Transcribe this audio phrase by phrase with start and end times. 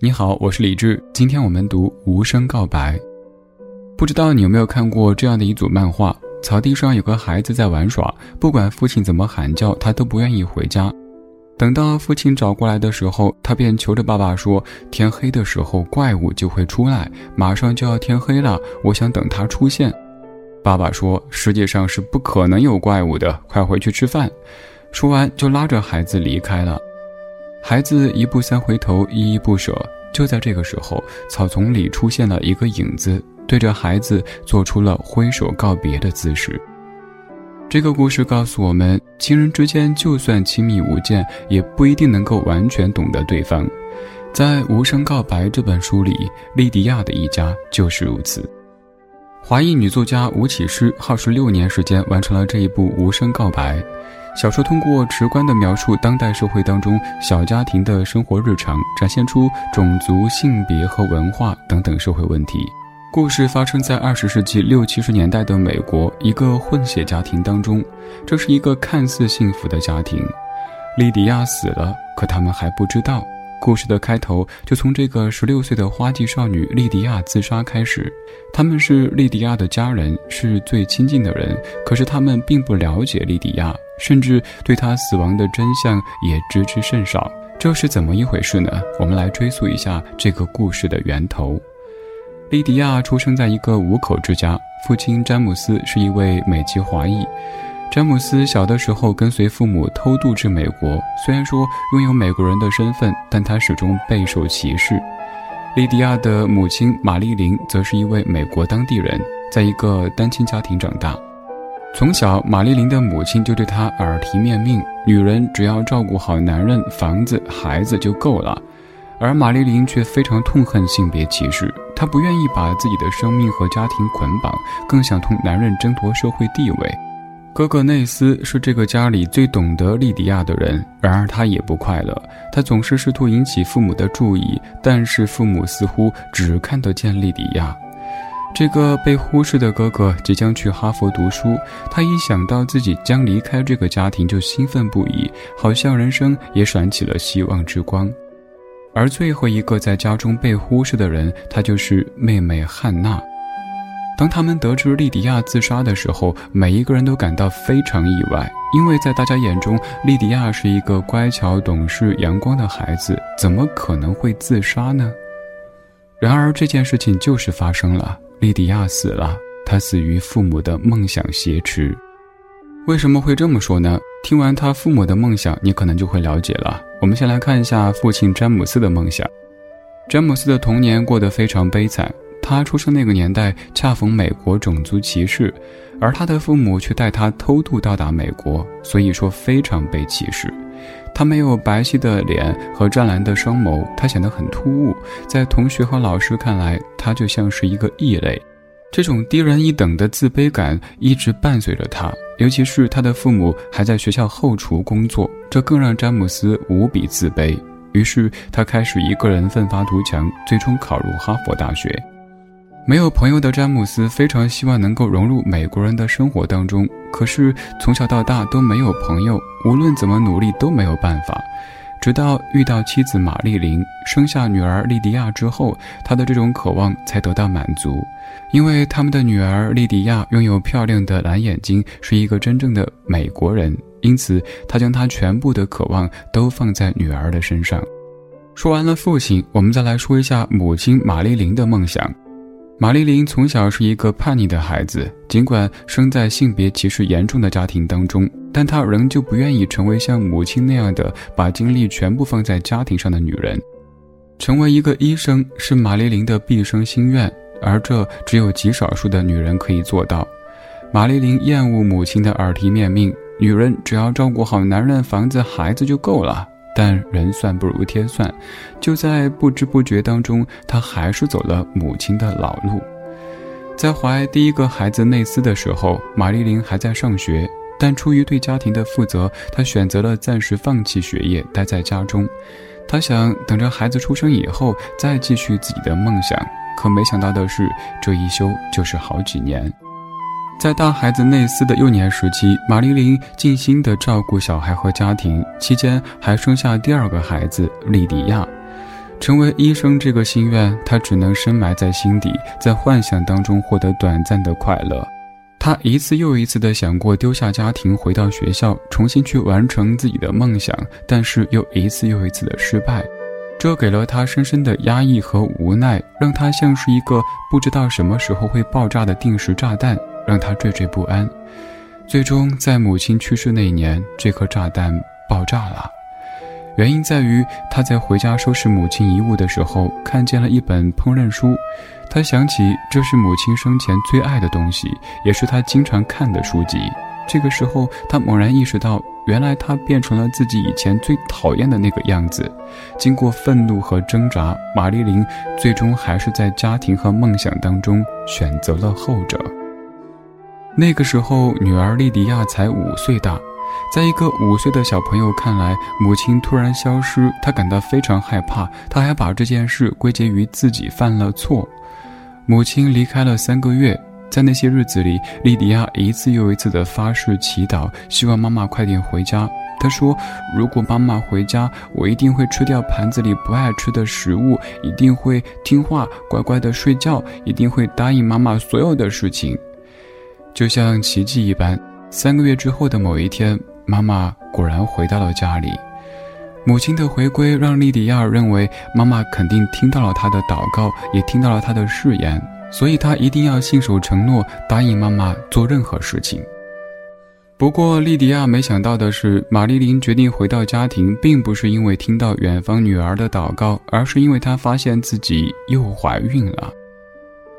[0.00, 1.00] 你好，我是李志。
[1.12, 2.98] 今天我们读《无声告白》。
[3.96, 6.14] 不知道你有没有看过这样的一组漫画？
[6.42, 10.92] 草地上有个孩子在玩耍，不管父亲怎么喊叫，他都不愿意回家。
[11.56, 19.94] 等到父亲找过来的时候，他便求着爸爸说：“天黑的时候怪物就会出来，马上就要天黑了，我想等他出现。”
[20.64, 24.28] 爸爸说：“世界上是不可能有怪物的，快回去吃饭。”
[24.90, 26.80] 说完就拉着孩子离开了。
[27.66, 29.74] 孩子一步三回头，依依不舍。
[30.12, 36.60] 就在这个时候，草丛里出现了一个影子，对着孩子做出了挥手告别的姿势。
[37.66, 43.66] 这个故事告诉我们，亲人之间就算亲密无间，也不一定能够完全懂得对方。
[44.34, 46.14] 在《无声告白》这本书里，
[46.54, 48.46] 莉迪亚的一家就是如此。
[49.42, 53.78] 华裔女作家吴启诗耗时六年时间完成了这一部《无声告白》。
[54.34, 62.58] 小说通过直观的描述当代社会当中小家庭的生活日常，展现出种族、性别和文化等等社会问题。
[63.12, 67.82] 故事发生在二十世纪六七十年代的美国一个混血家庭当中，
[68.26, 70.20] 这是一个看似幸福的家庭。
[70.98, 73.24] 莉迪亚死了，可他们还不知道。
[73.60, 78.12] 故事的开头就从这个十六岁的花季少女莉迪亚自杀开始。
[78.52, 87.30] 他们是莉迪亚的家人，是最亲近的人，可是他们并不了解莉迪亚，甚至对他死亡的真相也知之甚少。
[87.58, 88.70] 这是怎么一回事呢？
[88.98, 91.60] 我们来追溯一下这个故事的源头。
[92.50, 97.26] 莉迪亚出生在一个五口之家，父亲詹姆斯是一位美籍华裔。
[97.90, 105.00] 詹姆斯小的时候跟随父母偷渡至美国，虽然说拥有美国人的身份，但他始终备受歧视。
[105.76, 111.16] 莉迪亚的母亲玛丽琳则是一位美国当地人，在一个单亲家庭长大。
[111.96, 118.60] 从小，玛丽琳的母亲就对她耳提面命：女人只要照顾好男人、房子、孩子就够了。
[119.20, 124.52] 而玛丽琳却非常痛恨性别歧视，她不愿意把自己的生命和家庭捆绑，
[124.88, 126.94] 更想同男人争夺社会地位。
[127.52, 132.22] 哥哥内斯是这个家里最懂得莉迪亚的人，然而他也不快乐。
[132.50, 137.74] 他总是试图引起父母的注意，但是父母似乎只看得见莉迪亚。
[138.54, 141.58] 这个被忽视的哥哥即将去哈佛读书，
[141.90, 145.28] 他一想到自己将离开这个家庭就兴奋不已，
[145.58, 148.08] 好像人生也闪起了希望之光。
[148.94, 153.20] 而最后一个在家中被忽视的人，他就是妹妹汉娜。
[154.16, 165.12] 当他们得知莉迪亚自杀的时候，每一个人都感到非常意外，因为在大家眼中，莉迪亚是一个乖巧、懂事、阳光的孩子，怎么可能会自杀呢？
[166.20, 171.96] 然而这件事情就是发生了，莉迪亚死了，她死于父母的梦想挟持。
[172.86, 173.98] 为什么会这么说呢？
[174.22, 176.84] 听完他父母的梦想，你可能就会了解了。
[177.00, 179.26] 我们先来看一下父亲詹姆斯的梦想。
[180.10, 182.14] 詹姆斯的童年过得非常悲惨。
[182.46, 185.52] 他出生那个年代恰逢美国种族歧视，
[185.98, 190.52] 而他的父母却带他偷渡到达美国，所以说非常被歧视。
[191.14, 194.94] 他没有白皙的脸和湛蓝的双眸，他显得很突兀，
[195.26, 198.40] 在同学和老师看来，他就像是一个异类。
[198.92, 207.58] 这种低人一等的自卑感一直伴随着他，尤其是他的父母还在学校后厨工作，这更让詹姆斯无比自卑。
[207.92, 211.90] 于是他开始一个人奋发图强，最终考入哈佛大学。
[212.86, 221.42] 没有朋友的詹姆斯非常希望能够融入美国人的生活当中，可是从小到大都没有朋友，无论怎么努力都没有办法。
[222.02, 225.74] 直到遇到妻子玛丽琳，生下女儿莉迪亚之后，
[226.04, 228.02] 他的这种渴望才得到满足。
[228.52, 237.82] 因为他们的女儿莉迪亚拥有漂亮的蓝眼睛，是一个真正的美国人，因此他将他全部的渴望都放在女儿的身上。
[238.54, 242.14] 说完了父亲，我们再来说一下母亲玛丽琳的梦想。
[242.76, 253.60] 玛丽琳从小是一个叛逆的孩子，尽管生在性别歧视严重的家庭当中，但她仍旧不愿意成为像母亲那样的把精力全部放在家庭上的女人。
[254.40, 257.32] 成为一个医生是玛丽琳的毕生心愿，
[257.62, 260.26] 而这只有极少数的女人可以做到。
[260.92, 266.48] 玛丽琳厌恶母亲的耳提面命，女人只要照顾好男人、房子、孩子就够了。
[266.74, 268.32] 但人算不如天算，
[268.80, 272.80] 就在不知不觉当中，他还是走了母亲的老路。
[273.76, 277.48] 在怀第一个孩子内斯的时候，玛丽琳还在上学，
[277.78, 282.28] 但出于对家庭的负责，她选择了暂时放弃学业，待在家中。
[282.86, 286.38] 她想等着孩子出生以后再继续自己的梦想，
[286.76, 287.68] 可没想到的是，
[288.02, 289.72] 这一休就是好几年。
[290.58, 298.46] 在大孩子内斯的幼年时期，马丽琳尽心地照顾小孩和家庭，期间还生下第二个孩子莉迪亚。
[299.20, 305.06] 成为医生这个心愿，她只能深埋在心底，在幻想当中获得短暂的快乐。
[305.58, 310.76] 她一次又一次地想过丢下家庭，回到学校，重新去完成自己的梦想，
[311.06, 313.04] 但是又一次又一次的失败，
[313.58, 321.28] 这给了他深深的压抑和无奈，让他像是一个不知道什么时候会爆炸的定时炸弹，让他惴惴不安。
[322.06, 324.92] 最终，在母亲去世那年，这颗炸弹
[325.28, 325.90] 爆炸了。
[326.76, 331.54] 原因在于他在回家收拾母亲遗物的时候，看见了一本烹饪书。
[332.10, 334.88] 他想起这是母亲生前最爱的东西，
[335.24, 336.78] 也是他经常看的书籍。
[337.26, 342.52] 这个时候，他猛然意识到，原来他变成了自己以前最讨厌的那个样子。
[342.98, 345.24] 经过愤怒和挣扎，玛丽琳
[345.56, 349.40] 最终还是在家庭和梦想当中选择了后者。
[350.76, 353.38] 那个时候，女儿莉迪亚才五岁大。
[353.94, 358.68] 在一个五岁的小朋友看来，母亲突然消失，他感到非常害怕。
[358.90, 361.68] 他还把这件事归结于自己犯了错。
[362.44, 363.98] 母亲离开了三个月，
[364.28, 369.48] 在那些日子里，莉迪亚一次又一次地发誓祈祷，希望妈妈快点回家。
[369.78, 370.16] 她说
[370.58, 379.56] ：“如果妈妈回家，我一定会吃掉盘子里不爱吃的食物，一定会听话，乖乖地睡觉，一定会答应妈妈所有的事情。”
[380.54, 381.78] 就像奇迹一般。
[382.10, 385.68] 三个月之后的某一天，妈妈果然回到了家里。
[386.64, 392.40] 母亲的回归让莉迪亚认为妈妈肯定听到了她的祷告，也听到了她的誓言，
[392.70, 396.40] 所以她一定要信守承诺，答应妈妈做任何事情。
[397.58, 406.72] 不过，莉迪亚没想到的是，玛丽琳决定回到家庭，并不是因为听到远方女儿的祷告，而是因为她发现自己又怀孕了。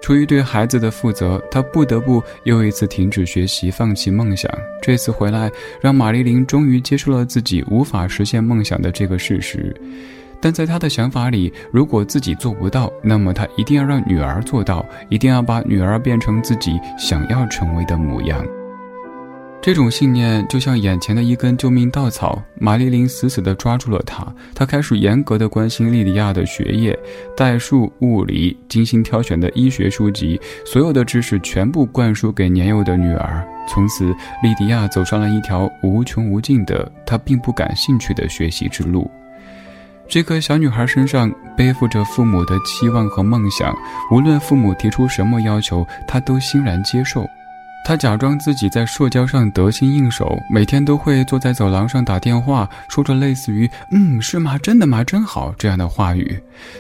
[0.06, 4.48] 出于对孩子的负责，他不得不又一次停止学习，放弃梦想。
[4.80, 5.50] 这次回来，
[5.81, 9.75] 让玛丽琳终于接受了自己无法实现梦想的这个事实。
[10.40, 18.46] 但在他的想法里，如果自己做不到，那么他一定要让女儿做到，一定要把女儿变成自己想要成为的模样。
[19.65, 24.23] 这种信念就像眼前的一根救命稻草，玛丽琳死死地抓住了它。
[24.53, 26.95] 她开始严格地关心莉迪亚的学业，
[27.35, 33.44] 代数、物理，精心挑选的医学书籍，所有的知识全部灌输给年幼的女儿。
[33.67, 39.09] 从此，莉迪亚走上了一条无穷无尽的她并不感兴趣的学习之路。
[40.07, 43.75] 这个小女孩身上背负着父母的期望和梦想，
[44.12, 47.27] 无论父母提出什么要求，她都欣然接受。
[47.86, 54.58] 他假装自己在社交上得心应手，每天都会坐在走廊上打电话，说着类似于“嗯，是吗？
[54.58, 55.04] 真的吗？
[55.04, 56.38] 真好”这样的话语。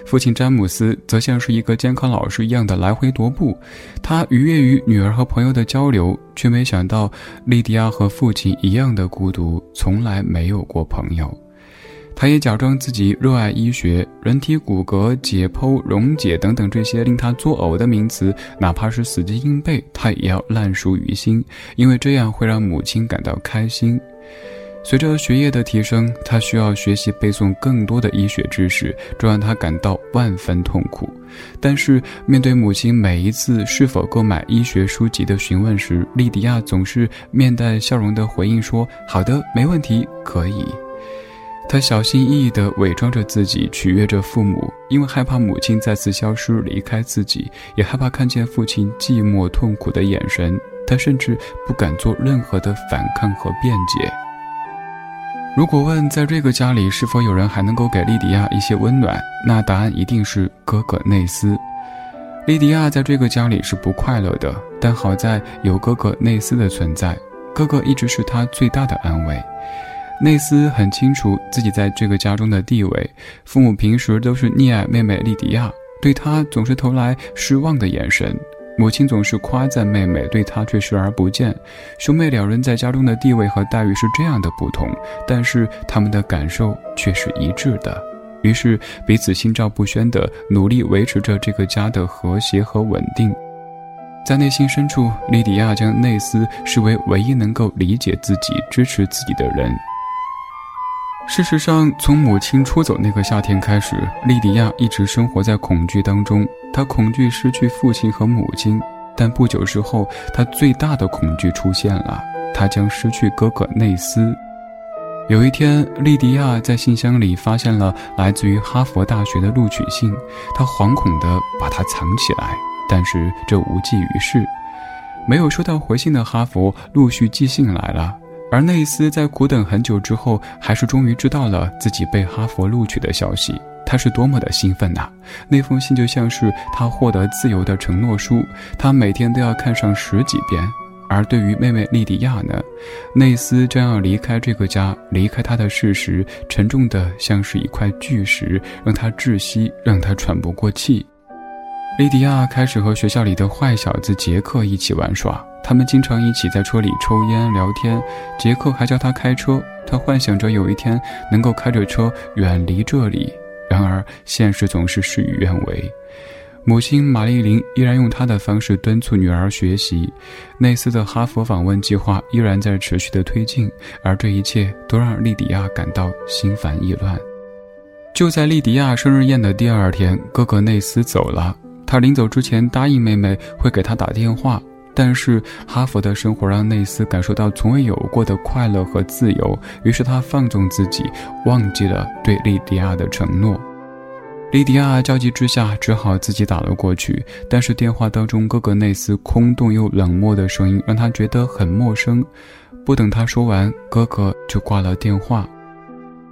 [0.07, 3.55] 父亲詹姆斯则像是一个监考老师一样的来回踱步，
[4.01, 7.11] 他愉悦于女儿和朋友的交流，却没想到
[7.45, 11.44] 莉迪亚和父亲一样的孤独，从来没有过朋友。
[12.15, 21.43] 他也假装自己热爱医学，人体骨骼解剖、溶解等等这些令他作呕的名词，哪怕是死记硬背，他也要烂熟于心，
[21.75, 23.99] 因为这样会让母亲感到开心。
[24.87, 31.09] 随着学业的提升，他需要学习背诵更多的医学知识，这让他感到万分痛苦。
[31.59, 40.63] 但是面对母亲每一次是否购买医学书籍的询问时，莉迪亚总是面带笑容地回应说：“好的，没问题，可以。”
[41.67, 50.57] 他小心翼翼地伪装着自己，取悦着父母，因为害怕母亲再次消失离开自己，也害怕看见父亲寂寞痛苦的眼神。
[50.87, 51.35] 他甚至
[51.65, 54.13] 不敢做任何的反抗和辩解。
[55.57, 61.57] 如果问在这个家里是否有人还能够给莉迪亚一些温暖，那答案一定是哥哥内斯。
[62.45, 67.17] 莉迪亚在这个家里是不快乐的，但好在有哥哥内斯的存在，
[67.55, 69.41] 哥哥一直是他最大的安慰。
[70.21, 73.09] 内斯很清楚自己在这个家中的地位，
[73.43, 75.69] 父母平时都是溺爱妹妹莉迪亚，
[76.01, 78.33] 对她总是投来失望的眼神；
[78.77, 81.53] 母亲总是夸赞妹妹，对她却视而不见。
[81.99, 84.89] 兄妹两人在家中的地位和待遇是这样的不同，
[85.27, 88.01] 但是他们的感受却是一致的。
[88.41, 93.35] 于是彼此心照不宣地努力维持着这个家的和谐和稳定。
[94.25, 99.69] 在内心深处，莉迪亚将内斯视为唯一能够理解自己、支持自己的人。
[101.27, 106.47] 事实上，从母亲出走那个夏天开始，莉迪亚一直生活在恐惧当中。
[106.71, 108.79] 她恐惧失去父亲和母亲，
[109.17, 112.21] 但不久之后，她最大的恐惧出现了：
[112.53, 114.33] 她将失去哥哥内斯。
[115.27, 120.13] 有一天，莉迪亚在信箱里发现了来自于哈佛大学的录取信，
[120.55, 121.27] 她惶恐地
[121.59, 122.55] 把它藏起来，
[122.87, 124.45] 但是这无济于事。
[125.27, 128.15] 没有收到回信的哈佛陆续寄信来了。
[128.51, 133.59] 而内斯在苦等很久之后，还是终于知道了自己被哈佛录取的消息。
[133.85, 135.07] 他是多么的兴奋呐！
[135.47, 138.43] 那封信就像是他获得自由的承诺书，
[138.79, 140.61] 他每天都要看上十几遍。
[141.07, 142.59] 而对于妹妹莉迪亚呢，
[143.13, 151.05] 内斯将要离开这个家，离开他的事实，沉重的像是一块巨石，让他窒息，让他喘不过气。
[151.99, 157.99] 莉迪亚开始和学校里的坏小子杰克一起玩耍，他们经常一起在车里抽烟聊天，
[158.37, 163.33] 杰克还教他开车，他幻想着有一天能够开着车远离这里。
[163.67, 165.91] 然而，现实总是事与愿违。
[166.63, 170.07] 母亲玛丽琳依然用她的方式敦促女儿学习，
[170.59, 173.67] 内斯的哈佛访问计划依然在持续的推进，
[174.03, 177.17] 而这一切都让莉迪亚感到心烦意乱。
[178.13, 181.57] 就在莉迪亚生日宴的第二天，哥哥内斯走了。
[181.87, 184.61] 他临走之前答应妹妹会给她打电话，
[184.95, 191.03] 但是哈佛的生活让内斯感受到从未有过的快乐和自由，于是他放纵自己，
[191.45, 193.59] 忘记了对莉迪亚的承诺。
[194.51, 197.25] 莉迪亚焦急之下，只好自己打了过去。
[197.49, 202.23] 但是电话当中，哥哥内斯空洞又冷漠的声音让他觉得很陌生。
[202.85, 205.45] 不等他说完，哥哥就挂了电话。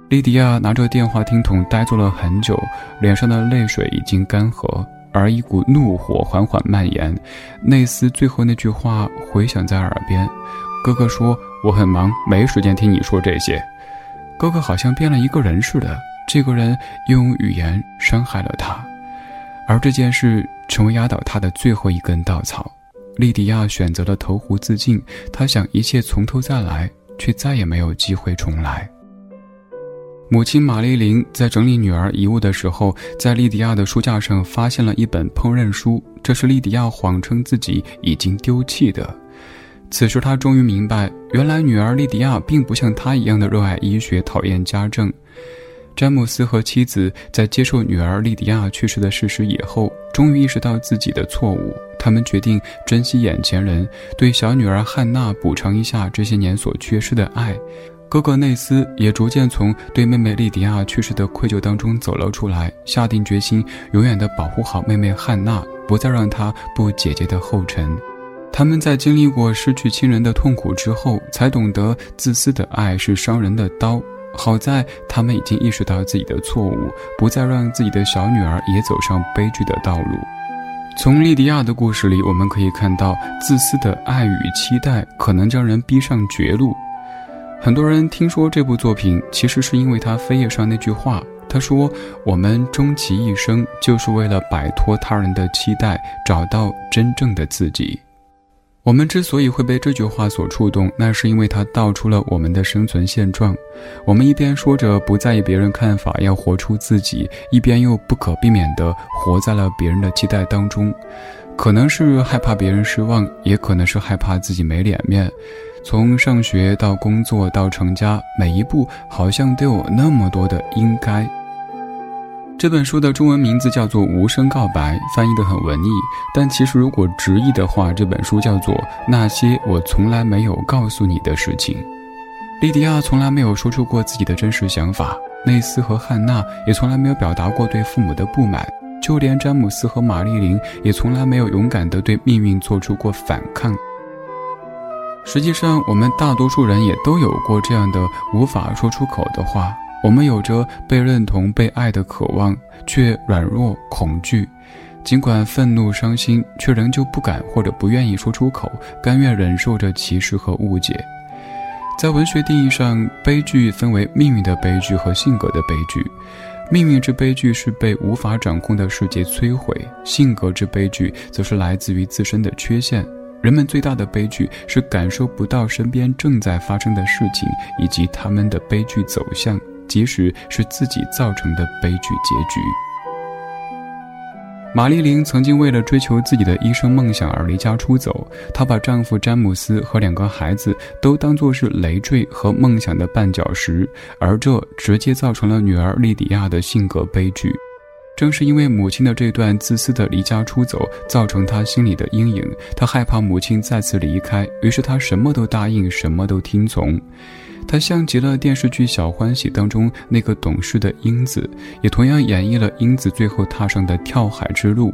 [0.08, 2.58] 莉迪亚拿着电话听筒呆坐了很久，
[3.00, 7.16] 脸上的泪水已经干涸，而一股怒火缓缓蔓延。
[7.62, 10.28] 内斯最后那句话回响在耳边
[10.84, 13.62] ：“哥哥说我很忙，没时间听你说这些。”
[14.36, 15.96] 哥哥好像变了一个人似的。
[16.26, 16.76] 这个人
[17.10, 18.82] 用语言伤害了他，
[19.68, 22.70] 而这件事成为压倒他的最后一根稻草。
[23.16, 28.88] 莉迪亚选择了投湖自尽，她想一切从头再来，却再也没有机会重来。
[30.30, 39.14] 母亲玛丽琳在整理女儿遗物的时候，在莉迪亚的书架上发现了一本烹饪书，这是莉迪亚谎称自己已经丢弃的。
[39.90, 45.12] 此时，她终于明白，原来女儿莉迪亚并不像她一样的热爱医学，讨厌家政。
[45.94, 51.72] 詹姆斯和妻子在接受女儿莉迪亚去世的事实以后，终于意识到自己的错误。
[51.96, 53.88] 他们决定珍惜眼前人，
[54.18, 57.56] 对小女儿汉娜补偿一下这些年所缺失的爱。
[58.08, 67.96] 哥哥内斯也逐渐从对妹妹莉迪亚去世的愧疚当中走了出来，下定决心永远的保护好妹妹汉娜，不再让她步姐姐的后尘。
[68.52, 74.00] 他们在经历过失去亲人的痛苦之后，才懂得自私的爱是伤人的刀。
[74.36, 80.16] 好在他们已经意识到自己的错误，不再让自己的小女儿也走上悲剧的道路。
[80.96, 86.72] 从莉迪亚的故事里，我们可以看到，自私的爱与期待可能将人逼上绝路。
[87.64, 91.90] 很多人听说这部作品，其实是因为他扉页上那句话：“他说，
[92.22, 97.98] 我们终其一生，就是为了摆脱他人的期待，找到真正的自己。”
[98.84, 103.56] 我们之所以会被这句话所触动，那是因为它道出了我们的生存现状。
[104.04, 108.94] 我们一边说着不在意别人看法，要活出自己，一边又不可避免地
[109.24, 110.94] 活在了别人的期待当中。
[111.56, 115.32] 可能是害怕别人失望，也可能是害怕自己没脸面。
[115.84, 121.28] 从上学到工作到成家，每一步好像都有那么多的应该。
[122.58, 125.88] 这本书的中文名字叫做《无声告白》，翻译的很文艺，
[126.34, 128.74] 但其实如果直译的话，这本书叫做
[129.06, 131.74] 《那些我从来没有告诉你的事情》。
[132.62, 135.14] 莉迪亚从来没有说出过自己的真实想法，
[135.44, 138.66] 内斯和汉娜也从来没有表达过对父母的不满，
[139.02, 143.74] 就连詹姆斯和玛丽琳也从来没有勇敢地对命运做出过反抗。
[145.24, 149.74] 实际上，我们大多数人也都有过这样的无法说出口的话。
[150.02, 152.54] 我们有着被认同、被爱的渴望，
[152.86, 154.46] 却软弱、恐惧。
[155.02, 158.70] 尽管愤怒、伤心，却仍旧不敢或者不愿意说出口，
[159.02, 161.02] 甘愿忍受着歧视和误解。
[161.98, 166.04] 在文学定义上，悲剧分为命运的悲剧和性格的悲剧。
[166.70, 173.06] 命运之悲剧是被无法掌控的世界摧毁，性格之悲剧则是来自于自身的缺陷。
[173.44, 177.46] 人们最大的悲剧是感受不到身边正在发生的事情，
[177.78, 179.60] 以及他们的悲剧走向。
[179.86, 182.58] 即使是自己造成的悲剧结局。
[184.74, 193.86] 玛丽琳曾经为了追求自己的医生梦想而离家出走，她把丈夫詹姆斯和两个孩子都当作是累赘和梦想的绊脚石，
[194.18, 197.52] 而这直接造成了女儿莉迪亚的性格悲剧。
[198.16, 202.44] 正是因为母亲的这段自私的离家出走，造成她心里的阴影。
[202.76, 207.00] 她害怕母亲再次离开，于是她什么都答应，什么都听从。
[207.66, 211.48] 他像极了电视剧《小欢喜》当中那个懂事的英子，
[211.80, 214.92] 也同样演绎了英子最后踏上的跳海之路。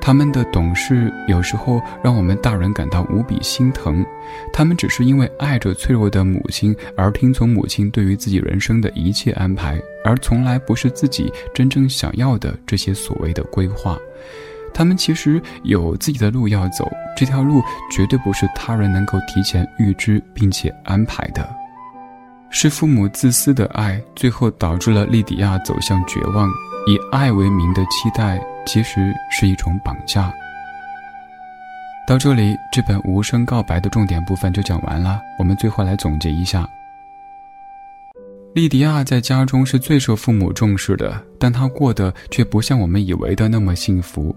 [0.00, 4.04] 他们的懂事有时候让我们大人感到无比心疼。
[4.52, 13.98] 他们只是因为爱着脆弱的母亲而听从母亲对于自己人生的一切安排，而从来不是自己真正想要的这些所谓的规划。
[14.72, 21.48] 他们其实有自己的路要走，这条路绝对不是他人能够提前预知并且安排的。
[22.50, 26.48] 是父母自私的爱，最后导致了莉迪亚走向绝望。
[26.86, 30.32] 以爱为名的期待，其实是一种绑架。
[32.06, 35.20] 到这里，这本无声告白的重点部分就讲完了。
[35.38, 36.68] 我们最后来总结一下：
[38.54, 44.34] 莉迪亚在家中是最受父母重视的，但她过得却不像我们以为的那么幸福。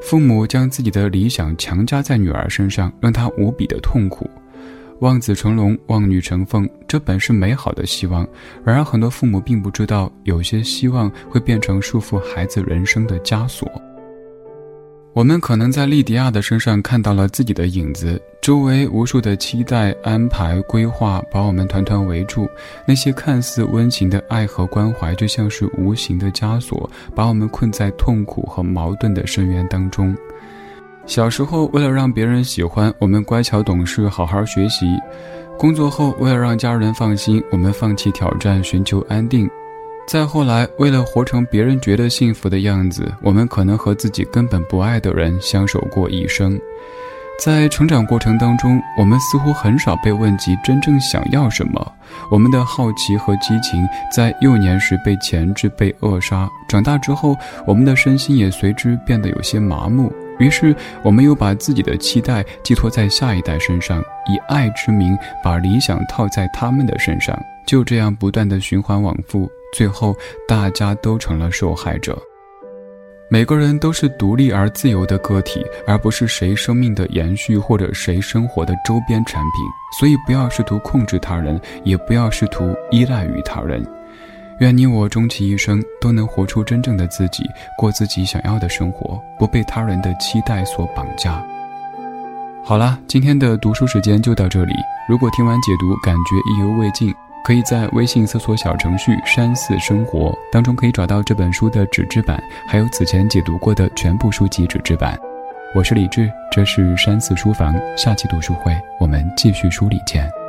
[0.00, 4.30] 父母将自己的理想强加在女儿身上，让她无比的痛苦。
[5.00, 8.24] 望子成龙，望女成凤，这本是美好的希望。
[8.64, 13.68] 然而，很多父母并不知道，有些希望会变成束缚孩子人生的枷锁。
[15.14, 22.48] 我们可能在莉迪亚的身上看到了自己的影子，周围无数的期待、安排、规划把我们团团围住。
[22.86, 30.16] 那些看似温情的爱和关怀，就像是无形的枷锁，把我们困在痛苦和矛盾的深渊当中。
[31.04, 34.86] 小时候，为了让别人喜欢，我们乖巧懂事，好好学习；
[35.58, 39.46] 工作后，为了让家人放心，我们放弃挑战，寻求安定。
[40.06, 46.58] 再后来，为了活成别人觉得幸福的样子，我们可能和自己根本不爱的人相守过一生。
[47.38, 51.92] 在成长过程当中，我们似乎很少被问及真正想要什么。
[52.32, 60.12] 我们的好奇和激情在幼年时被钳制、被扼杀，长大之后，我们的身心也随之变得有些麻木。
[60.40, 69.48] 于是，我们又把自己的期待寄托在下一代身上，以爱之名把理想套在他们的身上，就这样不断的循环往复。
[69.72, 70.12] 最后，
[70.48, 72.18] 大家都成了受害者。
[73.30, 79.66] 每个人都是独立而自由的个体，而不是谁生命的延续或者谁生活的周边产品。
[80.00, 83.84] 所以，不要试图控制他人，也不要试图依赖于他人。
[84.60, 87.44] 愿你我终其一生都能活出真正的自己，
[87.76, 91.44] 过自己想要的生活，不被他人的期待所绑架。
[92.64, 94.72] 好了，今天的读书时间就到这里。
[95.06, 97.14] 如果听完解读感觉意犹未尽，
[97.44, 105.18] 可以在微信搜索小程序“山寺生活”当中可以找到这本书的纸质版，还有此前解读过的全部书籍纸质版。
[105.74, 110.47] 我是李志，这是山寺书房，下期读书会我们继续梳理见。